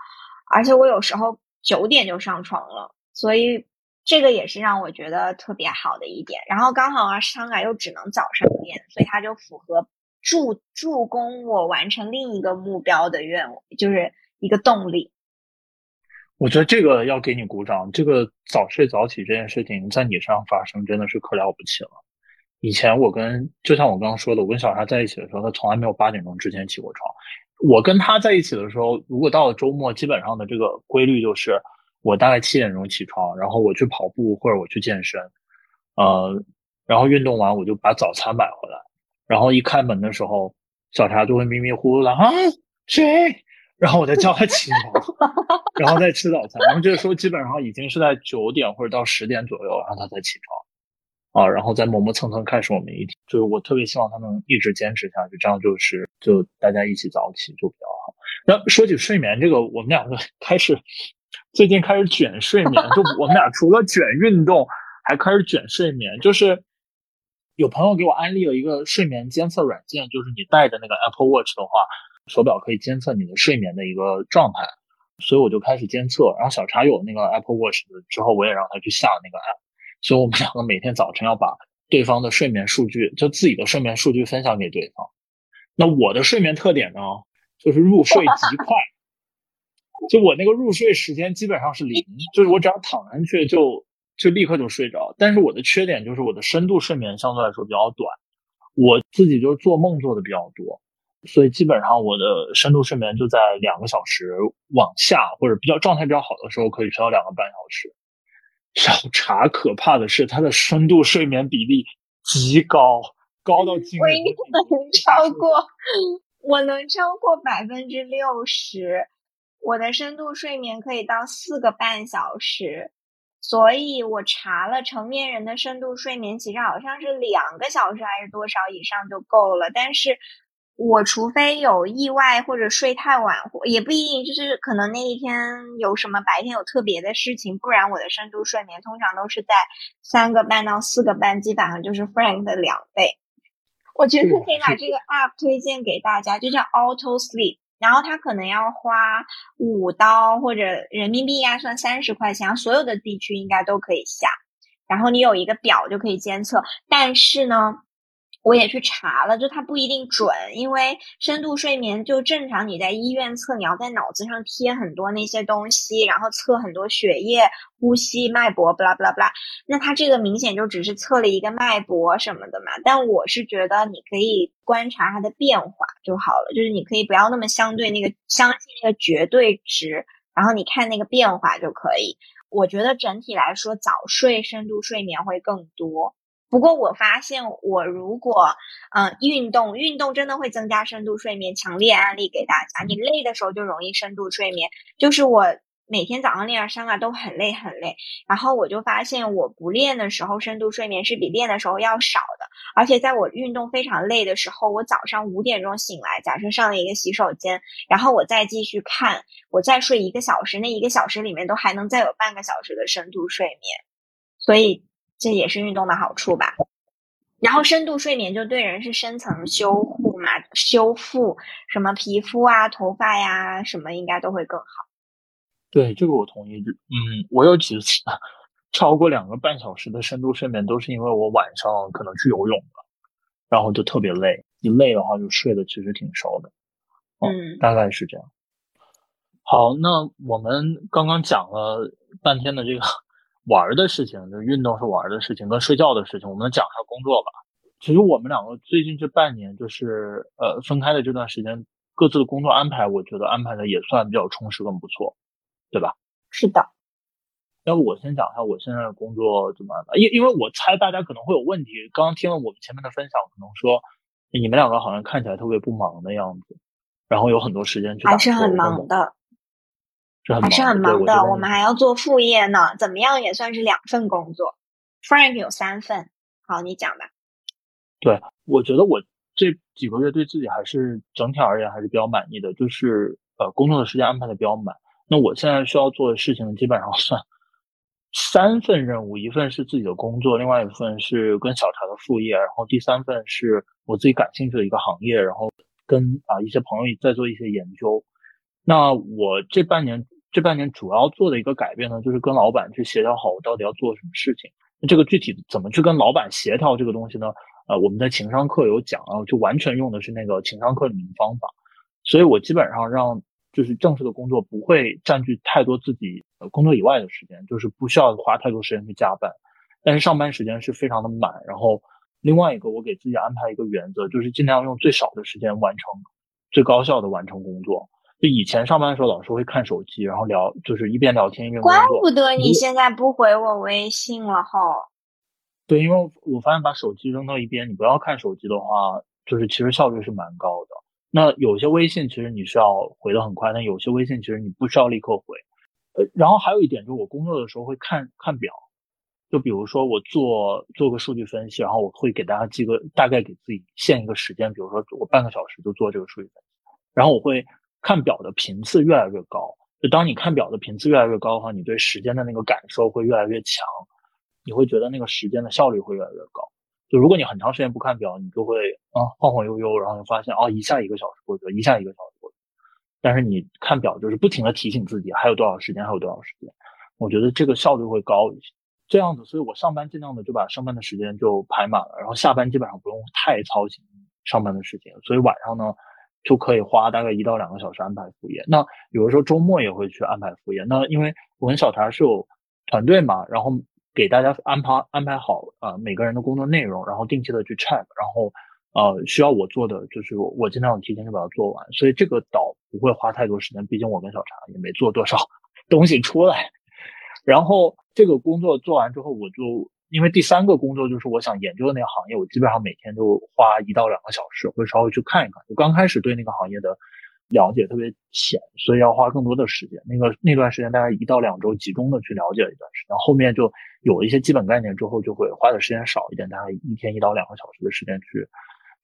[0.50, 3.66] 而且我有时候九点就上床了，所以
[4.06, 6.42] 这个也是让我觉得特别好的一点。
[6.48, 9.86] 然后刚好啊，上海又只能早上练，所以它就符合。
[10.24, 15.12] 助助攻我完成另一个目标的愿望，就是一个动力。
[16.38, 17.92] 我觉得这个要给你鼓掌。
[17.92, 21.90] 这个早睡早起这件事情在你身上发生，真的是可了不起了。
[22.62, 27.14] 以前我跟就像我刚刚说的，我跟小沙在一起的时候，他从来没有八点钟之前起过床。
[27.70, 31.62] 我跟他在一起的时候，如果到了周末，基本上的这个规律就是，
[32.02, 35.22] 我大概七点钟起床，然后我去跑步或者我去健身，
[35.96, 36.44] 呃，
[36.86, 38.78] 然后运动完我就把早餐买回来。
[39.28, 40.54] 然后一开门的时候，
[40.92, 42.32] 小茶就会迷迷糊糊的啊
[42.88, 43.44] 谁？
[43.78, 45.04] 然后我再叫他起床，
[45.80, 46.62] 然后再吃早餐。
[46.66, 50.40] 然后这个时候基本上已经是在九点或者到十点左右，然后他才起
[51.34, 53.10] 床啊，然后再磨磨蹭蹭开始我们一天。
[53.28, 58.14] 就是我特别希望他能一直坚持下去，这样就是就大家一起早起就比较好。
[58.46, 60.78] 那说起睡眠这个，我们两个 开始
[61.52, 64.68] 最近开始卷睡眠，就我们俩除了卷运动，
[65.04, 66.64] 还开始卷睡眠，就是。
[67.56, 71.86] 有朋友给我安利了一个睡眠监测软件，就是你带着那个 Apple Watch 的话，
[72.26, 74.66] 手表可以监测你的睡眠的一个状态，
[75.20, 76.34] 所以我就开始监测。
[76.40, 79.60] 然后小茶有那个 Apple Watch 之后，我也让他去下了那个 App，
[80.02, 81.56] 所以我们两个每天早晨要把
[81.90, 85.06] 对方的睡眠数据，就自己的睡眠数据分享给对方。
[85.76, 87.02] 那我的睡眠特点呢，
[87.60, 88.76] 就是入睡极快，
[90.10, 93.86] 就我那个入睡时间基本上是零，就是我只要躺上去就。
[94.16, 98.08] 就立刻就睡着，但是我的缺点就是我的深度睡眠相对来说比较短，
[98.76, 100.80] 我自己就是做梦做的比较多，
[101.26, 104.34] 所以基本上我的深度睡眠就在两个小时
[104.76, 107.94] 往下，或者比较状态比较好的时候可以睡到两个半小时。
[108.76, 111.86] 小茶可怕的是，它的深度睡眠比例
[112.24, 113.02] 极高，
[113.44, 114.02] 高到惊人。
[114.02, 114.32] 我应该
[114.70, 115.68] 能超过，
[116.42, 119.08] 我能超过百分之六十，
[119.60, 122.92] 我的深度睡眠可以到四个半小时。
[123.44, 129.70] 所以我查了成年人的深度睡眠，其实好像是两个小时还是多少以上就够了。
[129.74, 130.18] 但是
[130.78, 135.38] 我除非有意外或者睡太晚，也不一定，就是可能那一天
[135.78, 139.54] 有什么白天有特别的事情，不然我的深度睡眠通常都是在
[140.02, 143.20] 三个半到四个半，基本上就是 Frank 的两倍。
[143.94, 149.22] 我觉得可以把这个 app 推荐给大家，就叫 Auto Sleep，然后他可能要花
[149.58, 154.30] 五刀或者人民币应该算三十块钱，所有的地区应该都可以下，
[154.88, 157.76] 然后你有一个表就可以监测，但是呢。
[158.44, 162.68] 我也去查了，就它不一定准，因为深度睡眠就正常。
[162.68, 169.32] 你在医院测，你要在脑子上贴很多那些东西，然后测很多血液、呼吸、脉搏，不啦不啦不啦。
[169.66, 172.74] 那它这个明显就只是测了一个脉搏什么的嘛。
[172.84, 182.18] 但我是觉得你可以观察它的变化就好了，就是你可以不要那么相对那个相信那个绝对值，然后你看那个变化就可以。
[182.50, 186.14] 我觉得整体来说，早睡深度睡眠会更多。
[186.54, 188.56] 不过我发现，我如果
[188.96, 191.56] 嗯运动，运动真的会增加深度睡眠。
[191.56, 194.70] 强烈案例给大家，你累的时候就容易深度睡眠。
[195.00, 195.46] 就是我
[195.88, 197.96] 每天早上练上啊都很累很累，
[198.28, 202.46] 然后我就发现我不练的时候深度睡眠是比练的时候要少的。
[202.76, 213.60] 而且在我运动非常累的时候，我早上五点钟醒来，假设上了一个洗手间，然后我再继续看，我再睡一个小时，那一个小时里面都还能再有半个小时的深度睡眠，
[214.38, 214.86] 所以。
[215.24, 216.54] 这也是运动的好处吧，
[217.40, 221.38] 然后深度睡眠就对人是深层修护嘛，修复
[221.70, 224.66] 什么皮肤啊、头发呀什么应该都会更好。
[225.72, 226.58] 对，这个我同意。
[226.60, 228.02] 嗯，我有几次
[228.74, 232.86] 超过两个半小时的深度睡眠，都是因为我晚上可能去游泳了，
[233.48, 236.52] 然后就特别累，一累的话就睡得其实挺熟的。
[237.20, 238.30] 嗯，大概是这样。
[239.42, 242.82] 好，那我们刚刚讲了半天的这个。
[243.46, 247.32] 玩的事情，就运动是玩的事情，跟睡觉的事情，我们讲一下工作吧。
[247.80, 255.18] 其实我们两个最近这半年，就是呃分开的这段时间，各自的工作安排，我觉得安排的也算比较充实跟不错，
[255.70, 255.96] 对吧？
[256.30, 256.68] 是的。
[257.66, 261.72] 要不我先讲一下我现在的工作怎么安排，因因为我猜大家可能会有问题。
[261.94, 263.82] 刚刚听了我们前面的分享，可能说
[264.32, 266.58] 你们两个好像看起来特别不忙的样子，
[267.08, 269.14] 然后有很多时间去还是很忙的。
[270.26, 272.78] 还是很忙的，我们还要做副业呢。
[272.80, 274.56] 怎么样也算是两份工作。
[275.02, 276.10] Frank 有三份，
[276.48, 277.10] 好，你讲吧。
[278.00, 279.02] 对，我觉得我
[279.36, 284.74] 这几个月对自己还是整体而言还是比较满意的，就是呃工作的时间安排的比较满。
[285.10, 287.20] 那我现在需要做的事情基本上算
[288.14, 295.52] 三份任务，一份是自己的工作，另外一份是跟小茶的副业，然后第三份是我自己感兴趣的一个行业，然后
[295.86, 298.06] 跟啊一些朋友在做一些研究。
[298.64, 300.08] 那我这半年。
[300.34, 304.52] 这半年主要做的一个改变呢，就是跟老板去协调好我到底要做什么事情。
[304.82, 307.28] 那这个具体怎么去跟老板协调这个东西呢？
[307.68, 311.48] 呃，我们在情商课有讲啊，就完全用的是那个情商课里面的方法。
[312.04, 313.22] 所以我基本上让
[313.54, 319.32] 就是正式的工作不会占据太多自己呃工作以外的时间，就是不需要花太多时间去加班。
[319.84, 321.32] 但是上班时间是非常的满。
[321.48, 321.82] 然后
[322.20, 325.88] 另外一个我给自己安排一个原则，就是尽量用最少的时间完成
[326.52, 327.88] 最高效的完成工作。
[328.24, 331.62] 就以前上班的时候，老是会看手机，然后聊，就是一边聊天一边。
[331.62, 334.60] 怪不得你现在不回我微信了哈。
[335.68, 340.70] 对，因为我发现把手机扔到一边，你不要看手机的话，就是其实效率是蛮高的。
[341.12, 345.36] 那有些微信其实你是要回的很快，但有些微信其实你不需要立刻回。
[345.96, 348.54] 呃，然后还有一点就是我工作的时候会看看表，
[349.30, 356.48] 就比如说我做做个数据分析，然后我会给大家记个大概给自己限一个时间，比如说我半个小时就做这个数据分析，
[356.94, 357.46] 然后我会。
[357.84, 363.68] 看表的频次越来越高，就当你看表的频次越来越高的话，你对时间的那个感受会越来越强，
[364.46, 366.42] 你会觉得那个时间的效率会越来越高。
[366.88, 368.56] 就如果你很长时间不看表，你就会
[368.92, 372.38] 啊晃晃悠悠，然后就发现哦一下一个小时过去了，一下一个小时过去。
[373.02, 376.50] 但是你看表就是不停的提醒自己还有多少时间，还有多少时间。
[376.98, 378.54] 我觉得这个效率会高一些。
[378.88, 383.84] 这样子，所以我上班尽量的就把上班的时间就排满了，然后下班基本上不用太操心
[384.24, 384.94] 上班的事情。
[385.04, 385.76] 所以晚上呢。
[386.24, 388.44] 就可以花大概一到两个小时安排副业。
[388.48, 390.64] 那有的时候周末也会去安排副业。
[390.68, 392.26] 那因为我跟小茶是有
[392.68, 393.52] 团队嘛，然后
[393.94, 398.32] 给大家安排安排好啊每个人的工作内容，然后定期的去 check，然后
[398.74, 401.66] 呃需要我做的就是我尽量提前就把它做完。
[401.74, 405.18] 所以这个倒不会花太多时间，毕竟我跟小茶也没做多少
[405.70, 406.50] 东西出来。
[407.26, 409.70] 然后这个工作做完之后，我就。
[409.94, 415.44] 因为第三个工作就是我想研究的那个行业，我基本上每天都花一到两个小时，会稍微去看一看。
[415.48, 416.76] 就刚开始对那个行业的
[417.28, 419.80] 了解特别浅，所以要花更多的时间。
[419.86, 422.98] 那个那段时间大概一到两周，集中的去了解一段时间。
[422.98, 428.28] 后面就有一些基本概念之后，就会花的时间少一点，大概一天一到两个小时的时间去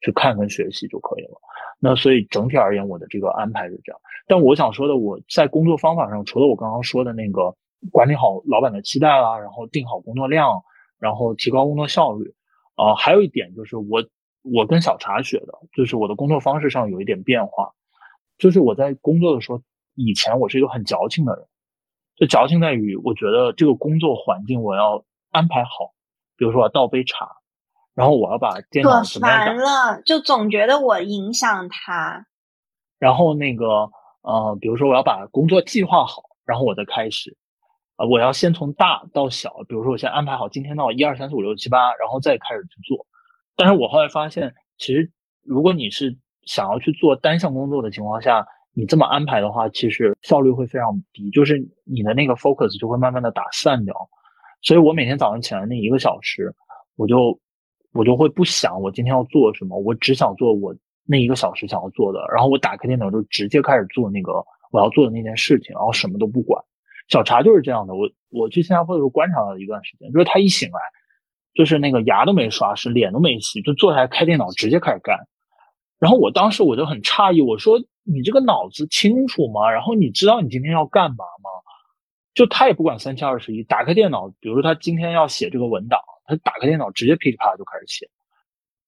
[0.01, 1.41] 去看跟学习就可以了。
[1.79, 3.99] 那所以整体而言，我的这个安排是这样。
[4.27, 7.55] 但我想说的，我在工作方法上，除了我刚刚说的那个
[7.91, 10.61] 管理好老板的期待啦，然后定好工作量，
[10.99, 12.33] 然后提高工作效率，
[12.75, 14.03] 啊，还有一点就是我
[14.43, 17.71] 我跟小茶学的，就是我的工作方式上有一点变化，
[18.37, 19.61] 就是我在工作的时候，
[19.95, 21.47] 以前我是一个很矫情的人，
[22.17, 25.93] 就矫情在于我觉得这个工作环境我要安排好，
[26.37, 27.37] 比如说我倒杯茶。
[27.95, 29.45] 然后我要把电脑怎么样？
[29.45, 32.27] 烦了，就总觉得我影响他。
[32.97, 37.35] 然后那个呃，比如说我要把工作计划好，然后我再开始。
[37.99, 43.05] 啊，我要先从大到小，比如说我先安排好今天到一二三四五六七八，然后再开始去做。
[43.57, 45.11] 但是我后来发现，其实
[45.43, 53.93] 如果你是想要去做单项工作的情况下，你这么安排的话，其实效率会非常低，就是你的那个 focus 就会慢慢的打散掉。
[54.61, 56.55] 所以我每天早上起来那一个小时，
[56.95, 57.39] 我就。
[57.91, 60.71] 我就会不想我今天要做什么，我只想做我
[61.05, 66.63] 那一个小时想要做的，然后我打开电脑就直接开始做那个我要做的那件事情，然后什么都不管。
[67.09, 70.79] 小茶就是这样的，我我去新加坡的时候观察了一段时间，就是他一醒来，
[71.53, 75.17] 就是那个牙都没刷，是脸都没洗，就坐下来开电脑直接开始干。
[75.99, 79.69] 然后我当时我就很诧异，我说你这个脑子清楚吗？
[79.69, 81.49] 然后你知道你今天要干嘛吗？
[82.33, 85.99] 就他也不管三七二十一，打开电脑，比如说他今天要写这个文档。
[86.25, 88.07] 他打开电脑，直接噼里啪啦就开始写。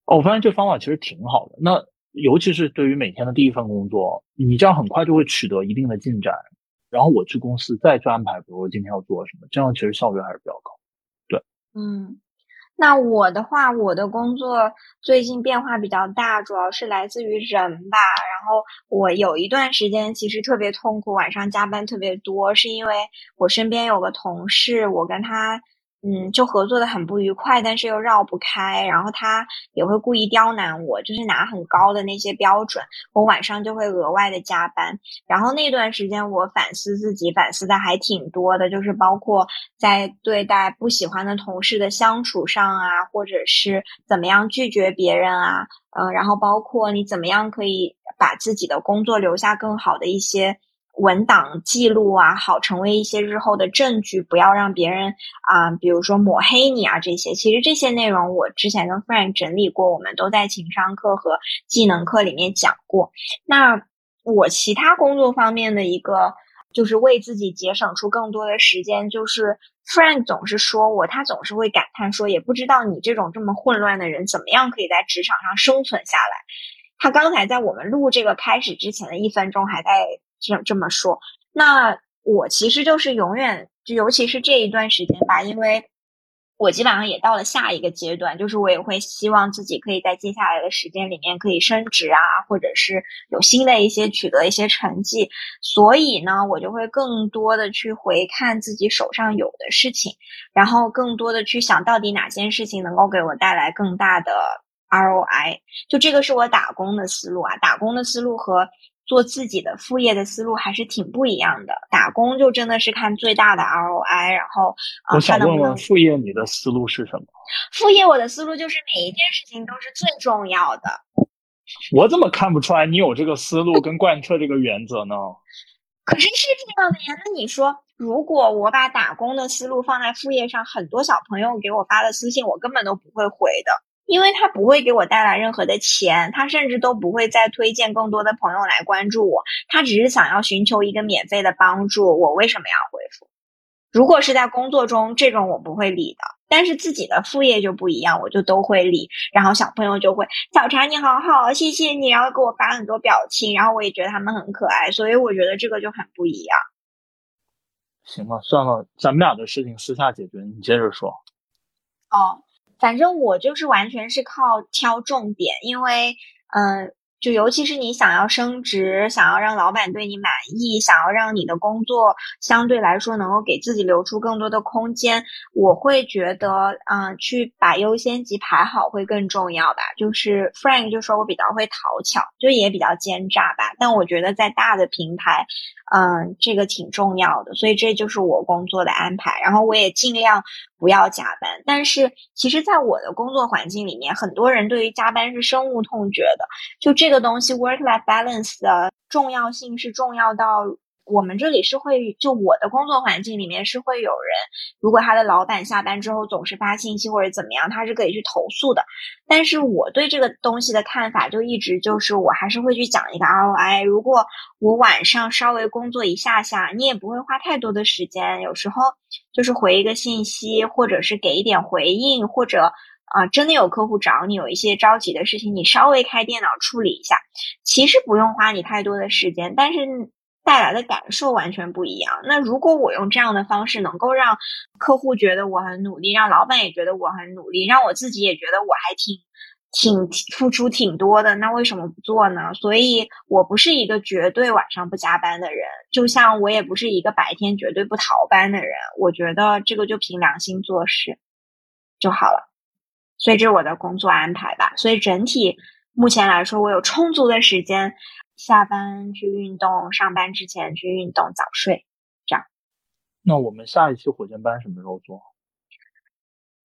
[0.05, 1.55] 哦，我发现这方法其实挺好的。
[1.59, 6.35] 那尤其是对于每天的第一份工作，你这样很快就会取得一定的进展。
[6.91, 10.71] 然后我去公司再去安排，比如说今天要做什么，这样其实效率还是比较高。
[11.27, 12.19] 对，嗯，
[12.75, 17.97] 那我的话，我的工作最近变化比较大，主要是来自于人吧。
[17.97, 22.93] 然后我有一段时间其实特别痛苦，晚上加班特别多，是因为
[23.37, 25.61] 我身边有个同事，我跟他。
[26.03, 28.85] 嗯，就合作的很不愉快，但是又绕不开。
[28.87, 32.83] 然后他也会故意刁难我，就是拿很高的那些标准，
[33.13, 34.99] 我晚上就会额外的加班。
[35.27, 50.57] 然后那段时间我反思自己，反思的还挺多的，就是包括在对待不喜欢的同事的相处上啊，或者是怎么样拒绝别人啊，嗯，然后包括你怎么样可以把自己的工作留下更好的一些。
[51.01, 57.33] 文档记录啊，好成为一些日后的证据，不要让别人啊，比如说抹黑你啊这些。
[57.33, 63.11] 其实这些内容我之前跟 Frank 整理过，我们都在情商课和技能课里面讲过。
[63.45, 63.81] 那
[64.23, 66.35] 我其他工作方面的一个，
[66.71, 76.45] 就是为自己节省出更多的时间，就是 Frank 总是说我，他总是会感叹说，也不知道你这种这么混乱的人，怎么样可以在职场上生存下来。
[76.99, 79.89] 他刚才在我们录这个开始之前的一分钟还在。
[80.41, 81.19] 这这么说，
[81.53, 85.83] 那我其实就是永远，就尤其是这一段时间吧，因为
[86.57, 95.29] 我基本上也到了下一个阶段，就是我也会希望自己可以在接下来的时间里面可以升职啊，或者是有新的一些取得一些成绩，
[95.61, 100.13] 所以呢，我就会更多的去回看自己手上有的事情，
[100.53, 104.31] 然后更多的去想到底哪件事情能够给我带来更大的
[104.91, 108.67] ROI，就这个是我打工的思路啊，打工的思路和。
[109.11, 111.73] 做自己的副业的思路还是挺不一样的。
[111.89, 114.73] 打工就真的是看最大的 ROI，然后
[115.13, 117.25] 我想问问副业你的思路是什么？
[117.73, 121.01] 副业我的思路就是每一件事情都是最重要的。
[121.91, 125.15] 我怎么看不出来你有这个思路跟贯彻这个原则呢？
[126.07, 127.21] 可是是这样的呀。
[127.25, 133.71] 那你说，如果我把打工的思路放在副业上，很多小朋友给我发的私信，我根本都不会回的。
[134.11, 142.19] 因为他不会给我带来任何的钱，他甚至都不会再推荐更多的朋友来关注我，他只是想要寻求一个免费的帮助。
[142.19, 143.29] 我为什么要回复？
[143.89, 146.19] 如果是在工作中，这种我不会理的，
[146.49, 149.07] 但是自己的副业就不一样，我就都会理。
[149.31, 156.57] 然后小朋友就会小茶你好好，谢谢你，然后给我发很多表情，然后我也觉得他们很可爱，所以我觉得这个就很不一样。
[158.03, 161.11] 行吧，算了，咱们俩的事情私下解决，你接着说。
[162.09, 162.43] 哦。
[162.81, 164.41] 反正我就是完全是靠
[164.71, 166.15] 挑重点，因为，
[166.53, 166.91] 嗯，
[167.21, 179.83] 就尤其是你想要升职，想要让老板对你满意，想要让你的工作相对来说能够给自己留出更多的空间，我会觉得，嗯，去把优先级排好会更重要吧。
[179.95, 185.45] 就是 Frank 就说我比较会讨巧，就也比较奸诈吧，但我觉得在大的平台。
[185.93, 189.41] 嗯，这个挺重要的，所以这就是我工作的安排。
[189.43, 190.41] 然后我也尽量
[190.81, 191.61] 不要加班。
[191.63, 196.45] 但是，其实，在我的工作环境里面，很多人对于加班是深恶痛绝的。
[196.79, 200.63] 就这个东西，work-life balance 的重要性是重要到
[201.05, 204.31] 我们这里是会，就我的工作环境里面是会有人，
[204.79, 208.83] 如果他的老板下班之后总是发信息或者怎么样，他是可以去投诉的。
[209.27, 213.83] 但是我对这个东西的看法就一直就是，我还是会去讲一个 ROI。
[213.83, 214.25] 如果
[214.59, 218.75] 我晚上稍微工作一下下，你也不会花太多的时间，有时候
[219.33, 222.71] 就是回一个信息，或者是给一点回应，或者。
[223.13, 227.17] 啊，真的有客户找你，有一些着急的事情，你稍微开电脑处理一下，
[227.61, 229.79] 其实不用花你太多的时间，但是
[230.45, 232.21] 带来的感受完全不一样。
[232.23, 234.37] 那如果我用这样的方式能够让
[234.79, 239.17] 客户觉得我很努力，让老板也觉得我很努力，让我自己也觉得我还挺
[239.71, 242.53] 挺付出挺多的，那为什么不做呢？
[242.53, 248.71] 所以我不是一个绝对晚上不加班的人，就像我也不是一个白天绝对不逃班的人。
[248.99, 251.17] 我觉得这个就凭良心做事
[251.99, 252.51] 就好了。
[253.17, 254.73] 所以这是我的工作安排吧。
[254.75, 255.57] 所以整体
[255.93, 257.95] 目前来说，我有充足的时间
[258.35, 261.85] 下班去运动，上班之前去运动，早睡，
[262.25, 262.43] 这样。
[263.21, 265.21] 那我们下一期火箭班什么时候做？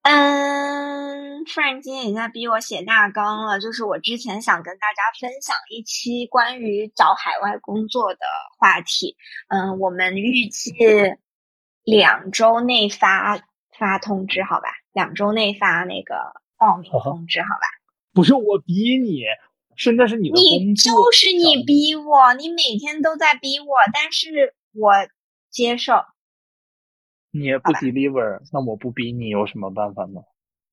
[0.09, 3.59] 嗯，突然今天已经在逼我写大纲了。
[3.59, 8.21] 就是我之前想跟大家分享一期关于找海外工作的
[8.57, 9.17] 话题。
[9.49, 10.73] 嗯，我们预计
[11.83, 13.41] 两周内发
[13.77, 14.69] 发通知，好吧？
[14.93, 16.15] 两周内发那个。
[16.59, 17.67] 报名通知，好吧？
[18.15, 19.25] 不是我逼你，
[19.75, 20.31] 是那是你。
[20.31, 24.91] 你就是你逼我，你每天都在逼我，但是我
[25.51, 26.03] 接受。
[27.39, 30.21] 你也不 deliver，那我不逼你有什么办法呢？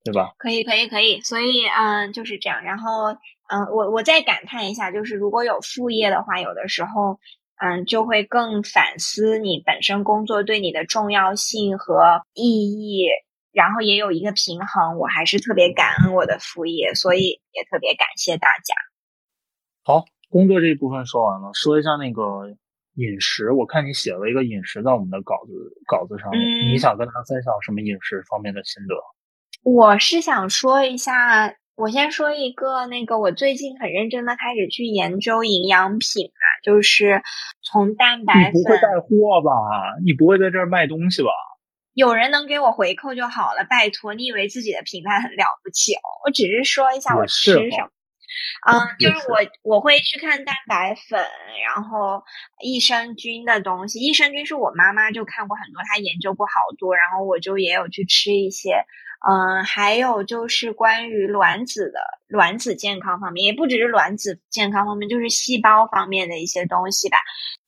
[0.04, 0.34] 对吧？
[0.38, 1.22] 可以，可以，可以。
[1.22, 2.62] 所以，嗯，就是这样。
[2.64, 3.12] 然后，
[3.48, 7.20] 嗯，我我再感叹一下，就是如果有副业的话，有的时候，
[7.62, 13.08] 嗯，就会更反思你本身工作对你的重要性和意义。
[13.54, 18.74] 然后也有一个平衡，我还是特别感恩我的副业，所以也特别感谢大家。
[19.84, 22.58] 好，工作这一部分说完了，说一下那个
[22.96, 23.52] 饮食。
[23.52, 25.52] 我看你写了一个饮食在我们的稿子
[25.88, 28.96] 稿子上面，你想跟大家分享什么饮食方面的心得？
[29.64, 37.22] 我是想说一下，我先说一个那个，我最近很认真的开始去研究营养品啊，就是
[37.62, 38.54] 从蛋白粉。
[38.54, 39.52] 你不会带货吧？
[40.04, 41.30] 你不会在这儿卖东西吧？
[41.94, 44.16] 有人能给我回扣就好了，拜托！
[44.16, 46.02] 你以为自己的品牌很了不起哦？
[46.26, 47.90] 我只是说一下我吃什么，
[48.68, 51.20] 嗯，就是我我会去看蛋白粉，
[51.66, 52.24] 然后
[52.62, 54.00] 益生菌的东西。
[54.00, 58.86] 益生菌是我妈妈就看过很多，她研究过好多，然后我就也有去吃一些。
[59.28, 67.18] 嗯，还有就是关于卵子的卵子健康方面，也不只是卵子健康方面，就是细胞方面的一些东西吧。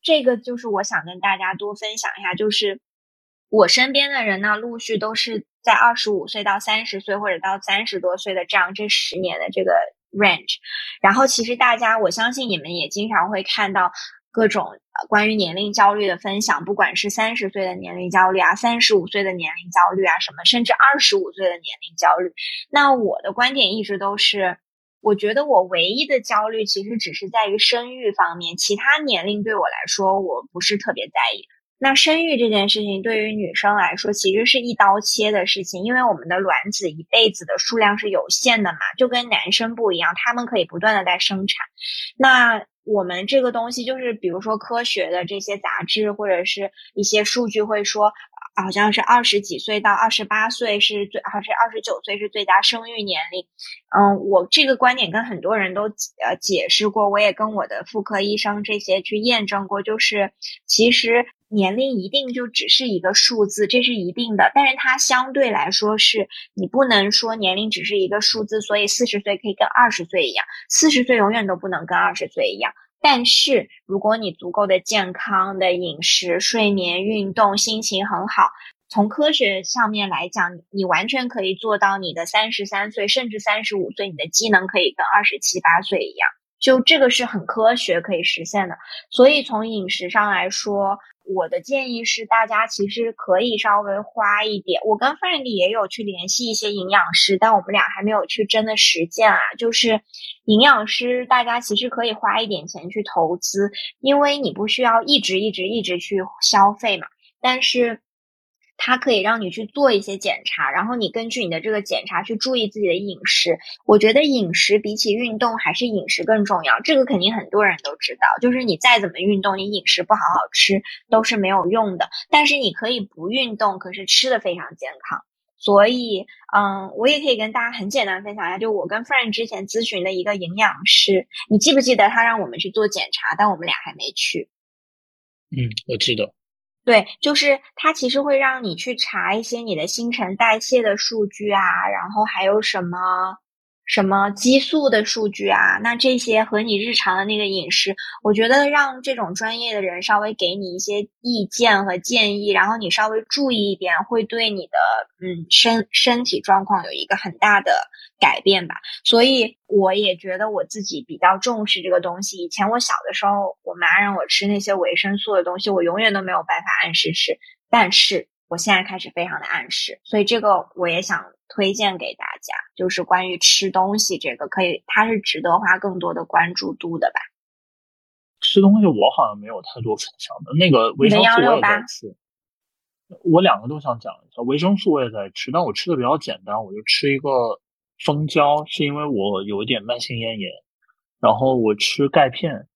[0.02, 2.80] 这个就是我想跟大家多分享一下，就是。
[3.50, 9.72] 我身边的人呢，陆续都是在二十五岁到三十岁，或者到三十多岁的这样这十年的这个
[10.16, 10.56] range。
[11.02, 13.92] 然后，其实大家，我相信你们也经常会看到
[14.32, 14.66] 各种
[15.08, 22.34] 关于年龄焦虑的分享，不管是三十岁的年龄焦虑啊，三十五岁的年龄焦虑啊，什么，甚至二十五岁的年龄焦虑。
[22.70, 24.58] 那我的观点一直都是，
[25.02, 31.46] 我觉得我唯一的焦虑其实只是在于生育方面，其他年龄对我来说，我不是特别在意。
[31.78, 41.58] 那生育这件事情对于女生来说，其实是一刀切的事情，因为我们的卵子一辈子的数量是有限的嘛，就跟男生不一样，他们可以不断的在生产。
[42.18, 48.14] 那我们这个东西就是，比如说科学的这些杂志或者是一些数据会说，
[48.56, 53.46] 好像是二十几岁到二十八岁是最，还是二十九岁是最佳生育年龄。
[53.96, 60.32] 嗯，我这个观点跟很多人都呃解释过，我也跟我的妇科医生这些去验证过，就是
[60.66, 61.26] 其实。
[61.48, 64.52] 年龄一定就只是一个数字，这是一定的。
[64.56, 72.74] 但是它相对来说是，你不能说年龄只是一个数字，所以四十岁可以跟二十岁一样，四十岁永远都不能跟二十岁一样。
[73.08, 78.50] 但是如果你足够的健康的饮食、睡眠、运动，心情很好，
[78.90, 86.28] 从科学上面来讲，你完全可以做到你的三十三岁甚至三十五岁，你的机能可以跟二十七八岁一样。
[86.66, 88.76] 就这个是很科学可以实现的。
[89.12, 90.98] 所以从饮食上来说。
[91.28, 94.80] 我的建议是，大家其实可以稍微花一点。
[94.86, 99.40] 我跟 Frank 也有去联系一些营养师，但我们俩还没有去真的实践啊。
[99.58, 100.00] 就是
[100.46, 107.08] 营养师，大家其实可以花一点钱去投资，因为你不需要一直一直一直去消费嘛。
[107.42, 108.00] 但是。
[108.78, 113.58] 它可以让你去做一些检查，然后你根据你的这个检查去注意自己的饮食。
[113.86, 118.22] 我觉得饮食比起运动还是饮食更重要，这个肯定很多人都知道。
[118.42, 122.10] 就是你再怎么运动，你饮食不好好吃都是没有用的。
[122.30, 125.22] 但是你可以不运动，可是吃的非常健康。
[125.58, 134.50] 所以，嗯，我也可以跟大家很简单分享一下，就我跟 Friend 之前咨询的一个营养师，你记不记得他让我们去做检查，但我们俩还没去。
[135.50, 136.34] 嗯，我记得。
[136.86, 142.98] 对，就是它其实会让你去查一些你的新陈代谢的数据啊，然后还有什么。
[143.88, 145.78] 什么激素的数据啊？
[145.84, 154.78] 那这些和你日常的那个饮食，我觉得让这种专业的人稍微给你一些意见和建议，然后你稍微注意一点，会对你的
[155.22, 157.74] 嗯身身体状况有一个很大的
[158.20, 158.76] 改变吧。
[159.04, 162.38] 所以我也觉得我自己比较重视这个东西。
[162.38, 167.38] 以前我小的时候，我妈让我吃那些维生素的东西，我永远都没有办法按时吃，
[167.70, 171.26] 但是我现在开始非常的按时，所以这个我也想。
[171.48, 177.22] 推荐给大家，就是关于吃东西这个，可以，它是值得花更多的关注度的吧。
[178.42, 182.16] 吃东西我好像没有太多分享的，那个维生素我也在吃。
[183.24, 187.30] 我两个都想讲一下，维生素我也在吃，但我吃的比较简单，我就吃一个
[188.00, 190.52] 蜂胶，是因为我有一点慢性咽炎，
[191.20, 192.68] 然后我吃钙片，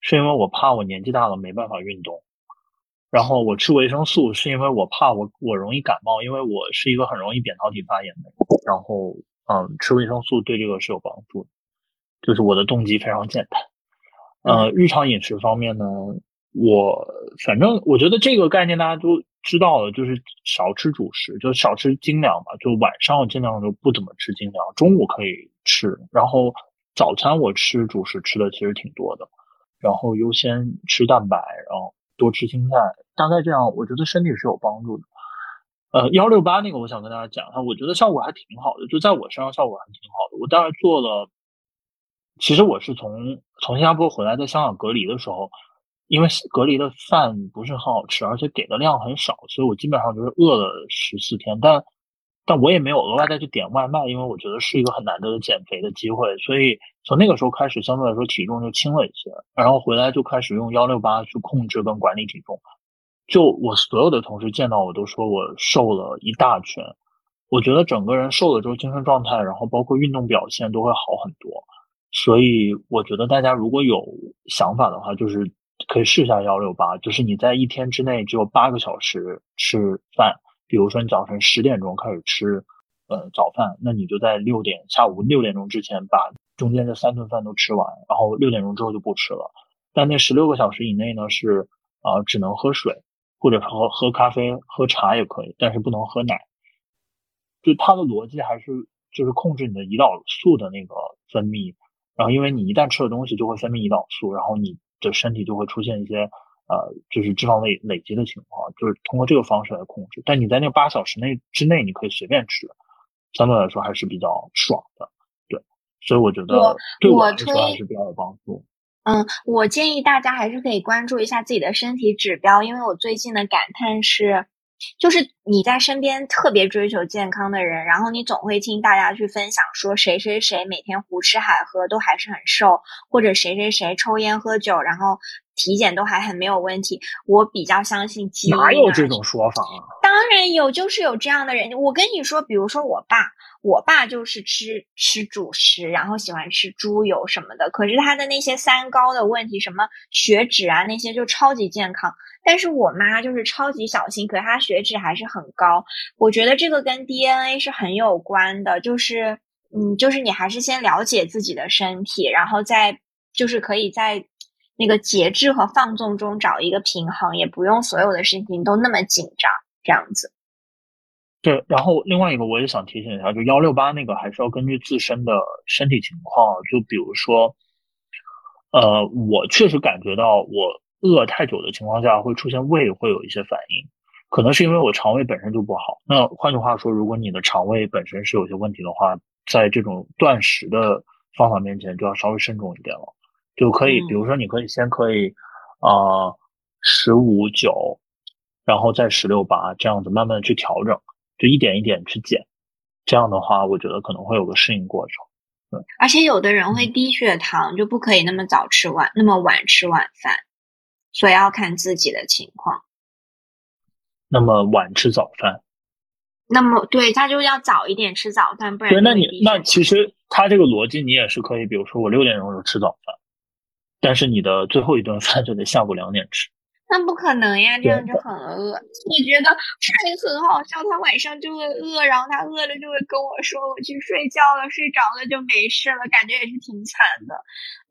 [0.00, 2.22] 是因为我怕我年纪大了没办法运动。
[3.10, 8.30] 然后我吃维生素是因为我怕我我容易感冒，因为我是一个很容易扁桃体发炎的。
[8.66, 9.16] 然后
[9.48, 11.50] 嗯，吃维生素对这个是有帮助的，
[12.22, 13.60] 就是我的动机非常简单。
[14.42, 15.86] 呃，日常饮食方面呢，
[16.52, 17.06] 我
[17.44, 22.54] 反正我觉得这个概念大家都知道了，就是少吃主食，就少吃精粮嘛。
[22.60, 25.96] 就晚上尽量就不怎么吃精粮，中午可以吃。
[26.12, 26.52] 然后
[26.94, 29.26] 早餐我吃主食吃的其实挺多的，
[29.78, 31.38] 然后优先吃蛋白，
[31.70, 31.94] 然后。
[32.18, 32.76] 多吃青菜，
[33.14, 35.04] 大概这样，我觉得身体是有帮助的。
[35.92, 40.38] 呃，幺六八那个，我想跟大家讲一下，我觉得效果还挺好的，就在我身上效果还挺好的。
[40.40, 41.28] 我大概做了，
[42.40, 45.50] 其实我是从从新加坡回来，在香港隔离的时候，
[46.08, 51.82] 因为隔离的饭不是很好吃，而且给的量很少，所以我基本上就是饿了十四天，但。
[52.48, 59.32] 但我也没有额外再去点外卖，因为我觉得是一个很难得的减肥的机会，所以从那个时候开始，相对来说体重就轻了一些。
[59.52, 62.56] 然后回来就开始用幺六八去控制跟管理体重。
[63.26, 66.84] 就我所有的同事见到我都说我瘦了一大圈，
[67.48, 71.50] 我觉得整个人瘦了之后精神状态，然后包括运动表现都会好很多。
[72.12, 74.06] 所以我觉得大家如果有
[74.46, 75.50] 想法的话，就是
[75.86, 80.40] 可以试一下幺六八，就是你在一天之内只有八个小时吃饭。
[80.68, 82.64] 比如说你早晨十点钟开始吃，
[83.06, 89.52] 呃早饭，那你就在六点下午六点钟之前把中间这三顿饭都吃完，然后六点钟之后就不吃了。
[89.92, 91.68] 但那十六个小时以内呢是
[92.00, 93.02] 啊只能喝水
[93.38, 96.40] 或者喝喝咖啡喝茶也可以，但是不能喝奶。
[97.62, 100.94] 就它的逻辑还是就是控制你的胰岛素的那个
[101.30, 101.74] 分泌，
[102.16, 106.28] 然后因为你一旦吃了东西就会分泌胰岛素，然后你的身体就会出现一些。
[106.68, 110.20] 呃，就是脂肪累累积的情况，就是通过这个方式来控制。
[110.26, 112.66] 但你在那八小时内之内，你可以随便吃，
[113.34, 115.08] 相对来说还是比较爽的。
[115.46, 115.62] 对，
[116.00, 118.64] 所以我觉得对我来说还是比较有帮助。
[119.04, 124.46] 嗯，我建议大家还是可以关注一下自己的身体指标，因为我最近的感叹是。
[124.98, 135.18] 就是你在身边特别追求健康的人，然后你总会听大家去分享说谁谁谁每天胡吃海喝都还是很瘦，或者谁谁谁抽烟喝酒，然后
[135.54, 137.00] 体检都还很没有问题。
[137.26, 138.56] 我比较相信基因。
[138.56, 139.84] 哪有这种说法啊？
[140.02, 141.72] 当然有，就是有这样的人。
[141.80, 143.16] 我跟你说，比如说我爸，
[143.66, 152.12] 我爸就是吃吃主食，然后喜欢吃猪油什么的，可是他的那些三高的问题，什么血脂啊那些就超级健康。
[152.44, 155.84] 但是我妈就是超级小心，可是她血脂还是很高。
[156.16, 159.36] 我觉得这个跟 DNA 是很有关的，就是，
[159.74, 163.00] 嗯，就是你还是先了解自己的身体，然后再
[163.34, 164.24] 就是可以在
[164.76, 169.50] 那个节制和放纵中找一个平衡，也不用所有的事情都那么紧张，
[169.82, 170.30] 这样子。
[171.46, 177.54] 对，然后另外一个我也想提醒一下，就幺六八那个还是要根据自身的身体情况，就比如说，
[178.72, 180.82] 呃，我确实感觉到我。
[181.02, 183.86] 饿太久的情况下，会出现胃会有一些反应，
[184.30, 186.00] 可能是因为我肠胃本身就不好。
[186.08, 189.14] 那换句话说，如果你的肠胃本身是有些问题的话，
[189.46, 191.04] 在这种断食的
[191.36, 193.14] 方法面前，就要稍微慎重一点了。
[193.56, 195.34] 就可以，比如说，你可以先可以，
[195.80, 196.32] 啊，
[196.80, 198.00] 十五九，
[198.64, 200.98] 然后再十六八，这样子慢慢的去调整，
[201.38, 202.46] 就一点一点去减。
[203.04, 205.14] 这样的话，我觉得可能会有个适应过程。
[205.70, 210.36] 对，而且有的人会低血糖，就不可以那么早吃晚，那么晚吃晚饭。
[211.12, 212.82] 所以要看自己的情况。
[214.28, 215.62] 那么晚吃早饭？
[216.48, 219.00] 那么对他就要早一点吃早饭，不然对。
[219.00, 223.14] 那你那其实他这个逻辑你也是可以，比如说我六点钟就吃早饭，
[224.00, 226.48] 但是你的最后一顿饭就得下午两点吃。
[226.88, 228.72] 那不可能呀，这样就很饿。
[228.72, 229.56] 我觉得他
[230.22, 237.34] 很好笑，他晚上就会饿，然后他饿了就会跟我说我去睡觉了，睡着了就没事了，感觉也是挺惨的。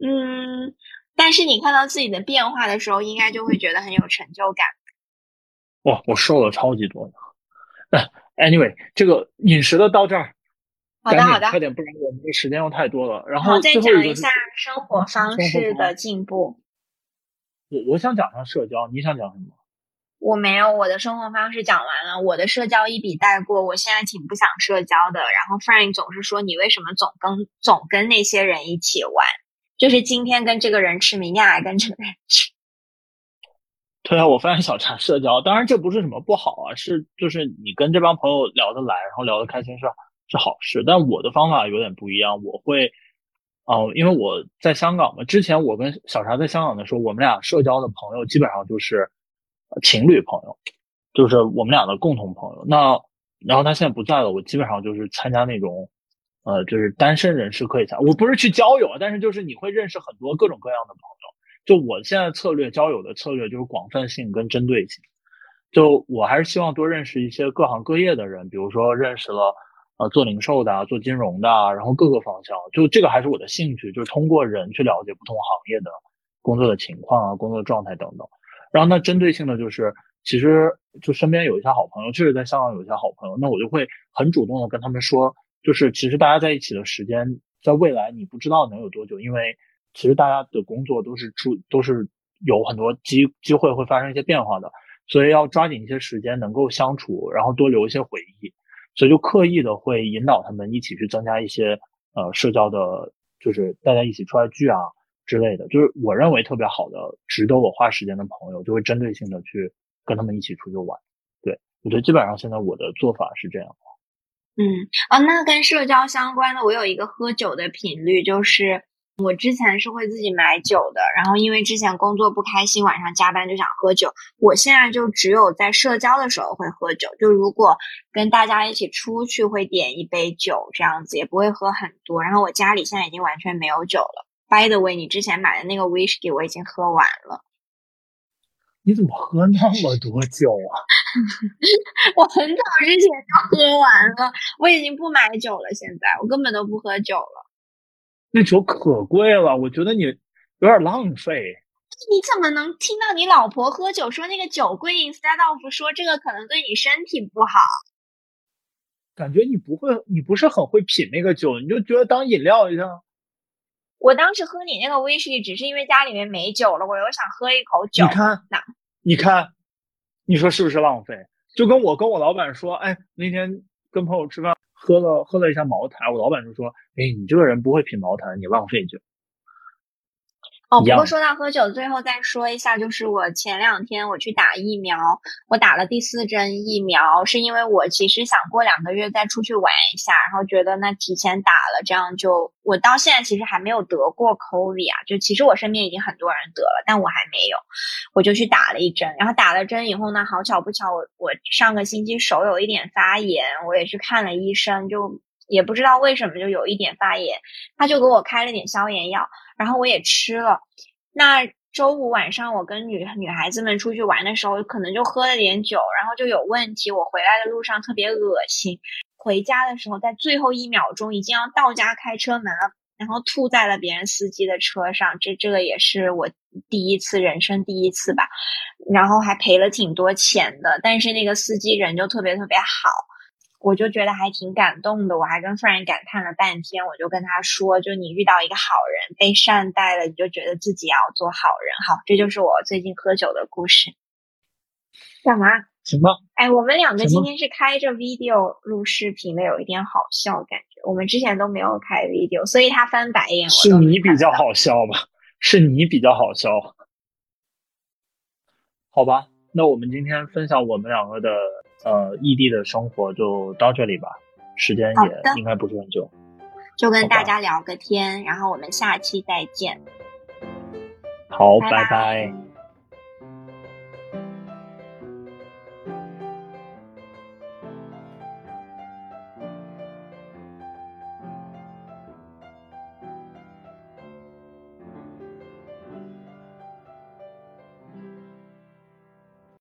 [0.06, 0.76] 嗯。
[1.18, 4.66] 但是你看到自己的变化的时候，应该就会觉得很有成就感。
[5.84, 8.12] 哇，我瘦了超级多的。
[8.36, 10.34] Anyway，这个饮食的到这儿，
[11.04, 13.24] 好的好的，快点，不然我们的时间又太多了。
[13.30, 14.28] 然后再讲一下
[14.58, 16.60] 生活方式的进步。
[17.70, 19.56] 我我想讲上社交，你想讲什么？
[20.20, 23.64] 我没有，我的生活方式讲完了，我的社交一笔带过。
[23.64, 25.20] 我现在挺不想社交的。
[25.20, 29.26] 然后 Frank 总是说你为什么总跟总跟那些人一起玩？
[29.78, 32.50] 就是今天跟这个人吃，明天还跟这个人吃。
[34.08, 39.86] 对啊，我发现小茶社交，当然这不是什么不好啊，是就是你跟这帮朋友聊得来，然后聊得开心是
[40.28, 40.84] 是好事。
[40.86, 42.92] 但我的方法有点不一样，我会，
[43.66, 49.10] 哦，因为我在香港嘛，之前我跟小茶在香港的时候，我们俩社交的朋友基本上就是
[49.82, 50.58] 情侣朋友，
[51.14, 52.64] 就是我们俩的共同朋友。
[52.68, 53.00] 那
[53.46, 55.90] 然后他现在不在了，我基本上就是参加那种，
[56.44, 61.26] 呃，就是单身人士可以参，我不是去交友，但是就是你会认识很多各种各样的朋友。
[61.66, 65.04] 就我现在策略交友的策略就是广泛性跟针对性，
[65.72, 69.56] 就我还是希望多认识一些各行各业的人，比如说认识了
[69.98, 75.92] 呃做零售的、做金融的，然后各个方向，就这个还是我的兴趣，就是通过人去了解不同行业的
[76.42, 78.28] 工作的情况啊、工作状态等等。
[78.72, 79.94] 然后那针对性的就是，
[80.24, 80.72] 其实
[81.02, 85.34] 就身边有一些好朋友，确实在香港有一些好朋友，那我就会很主动的跟他们说，
[85.64, 89.56] 就是其实大家在一起的时间，在未来你不知道能有多久，因为。
[89.98, 92.10] 其实大家的工作都是出都是
[92.46, 94.70] 有很多机机会会发生一些变化的，
[95.08, 98.52] 所以要抓紧一些时间能够相处，然后多留一些回忆，
[98.96, 101.80] 所以就刻意的会引导他们一起去增加一些
[102.14, 104.78] 呃社交的，就是大家一起出来聚啊
[105.26, 109.72] 之类的，就是我认为特别好的值得我花时间的朋友，就会针对性的去
[110.06, 111.00] 跟他们一起出去玩。
[111.42, 113.76] 对我觉得基本上现在我的做法是这样。
[114.58, 118.84] 嗯啊，那跟社交相关的，我有一个喝酒的频率就是。
[119.18, 124.14] 我之前是会自己买酒的，然后因为之前工作不开心，晚上加班就想喝酒。
[124.38, 127.78] 我现在就只有在社交的时候会喝酒，就如果
[128.12, 132.24] 跟大家一起出去会点一杯酒这样子，也不会喝很多。
[132.24, 134.28] 然后我家里现在已经完全没有酒了。
[134.50, 137.42] By the way，你之前买的那个 whisky 我已经喝完了。
[138.84, 140.76] 你怎么喝那么多酒啊？
[142.18, 145.74] 我很早之前就喝完了，我已经不买酒了。
[145.74, 147.45] 现在我根本都不喝酒了。
[148.36, 150.12] 那酒可贵了，我觉得你有
[150.60, 151.56] 点浪费。
[152.10, 157.56] 你怎么能听到你老婆喝酒说那个酒贵？Instead of 说这个可能对你身体不好。
[159.16, 163.06] 感觉你不会，你不是很会品那个酒，你就觉得当饮料一样。
[164.00, 168.04] 我当时喝你那个威士忌，只是因为家里面没酒了，我又想喝一口酒。
[168.04, 168.44] 你看，
[169.02, 169.54] 你看，
[170.26, 171.16] 你说是不是浪费？
[171.56, 174.55] 就跟我跟我老板说，哎，那天跟朋友吃饭。
[174.86, 179.00] 喝了喝了一下茅台，我老板就说：“哎，你这个人不会品茅台，你浪费酒。”
[180.70, 184.98] 哦，不过说到喝酒，最后再说一下，就是我前两天我去打疫苗，
[185.48, 197.58] 我打了第四针疫苗，是因为我其实想过两个月再出去玩一下，然后觉得那提前打了，这样就我到现在其实还没有得过 COVID 啊，就其实我身边已经很多人得了，但我还没有，
[198.14, 207.40] 我就去打了一针，然后打了针以后呢，好巧不巧，我我上个星期手有一点发炎，我也去看了医生，就也不知道为什么就有一点发炎，
[207.78, 209.28] 他就给我开了点消炎药。
[209.58, 210.60] 然后我也吃了。
[211.14, 216.92] 那周五晚上我跟女女孩子们出去玩的时候，可能就喝了点酒，然后就有问题。
[216.92, 218.80] 我回来的路上特别恶心，
[219.18, 225.18] 回家的时候在最后一秒钟已经要到家开车门了，然后吐在了别人司机的车上。
[225.20, 226.30] 这这个也是我
[226.70, 228.28] 第一次人生第一次吧，
[228.92, 230.80] 然后还赔了挺多钱的。
[230.82, 232.90] 但是那个司机人就特别特别好。
[233.66, 236.86] 我就觉得还挺感动的，我还跟夫人感叹了半天。
[236.86, 243.90] 我就跟他说：“就你遇到一个好人，被善待了，你就觉得自己要做好人。”好，这就是我最近喝酒的故事。
[245.24, 245.48] 干嘛？
[245.84, 246.22] 什么。
[246.36, 250.88] 哎，我们两个今天是开着 video 录视频的，有一点好笑感觉。
[250.88, 253.50] 我们之前都没有开 video，所以他翻白眼。
[253.50, 255.10] 是你比较好笑吧？
[255.40, 256.52] 是你比较好笑。
[258.92, 261.32] 好吧，那我们今天分享我们两个的。
[261.86, 264.10] 呃，异地的生活就到这里吧，
[264.58, 266.10] 时间也应该不是很久，
[266.76, 269.80] 就跟大家聊个天，然后我们下期再见。
[271.30, 272.45] 好，拜拜。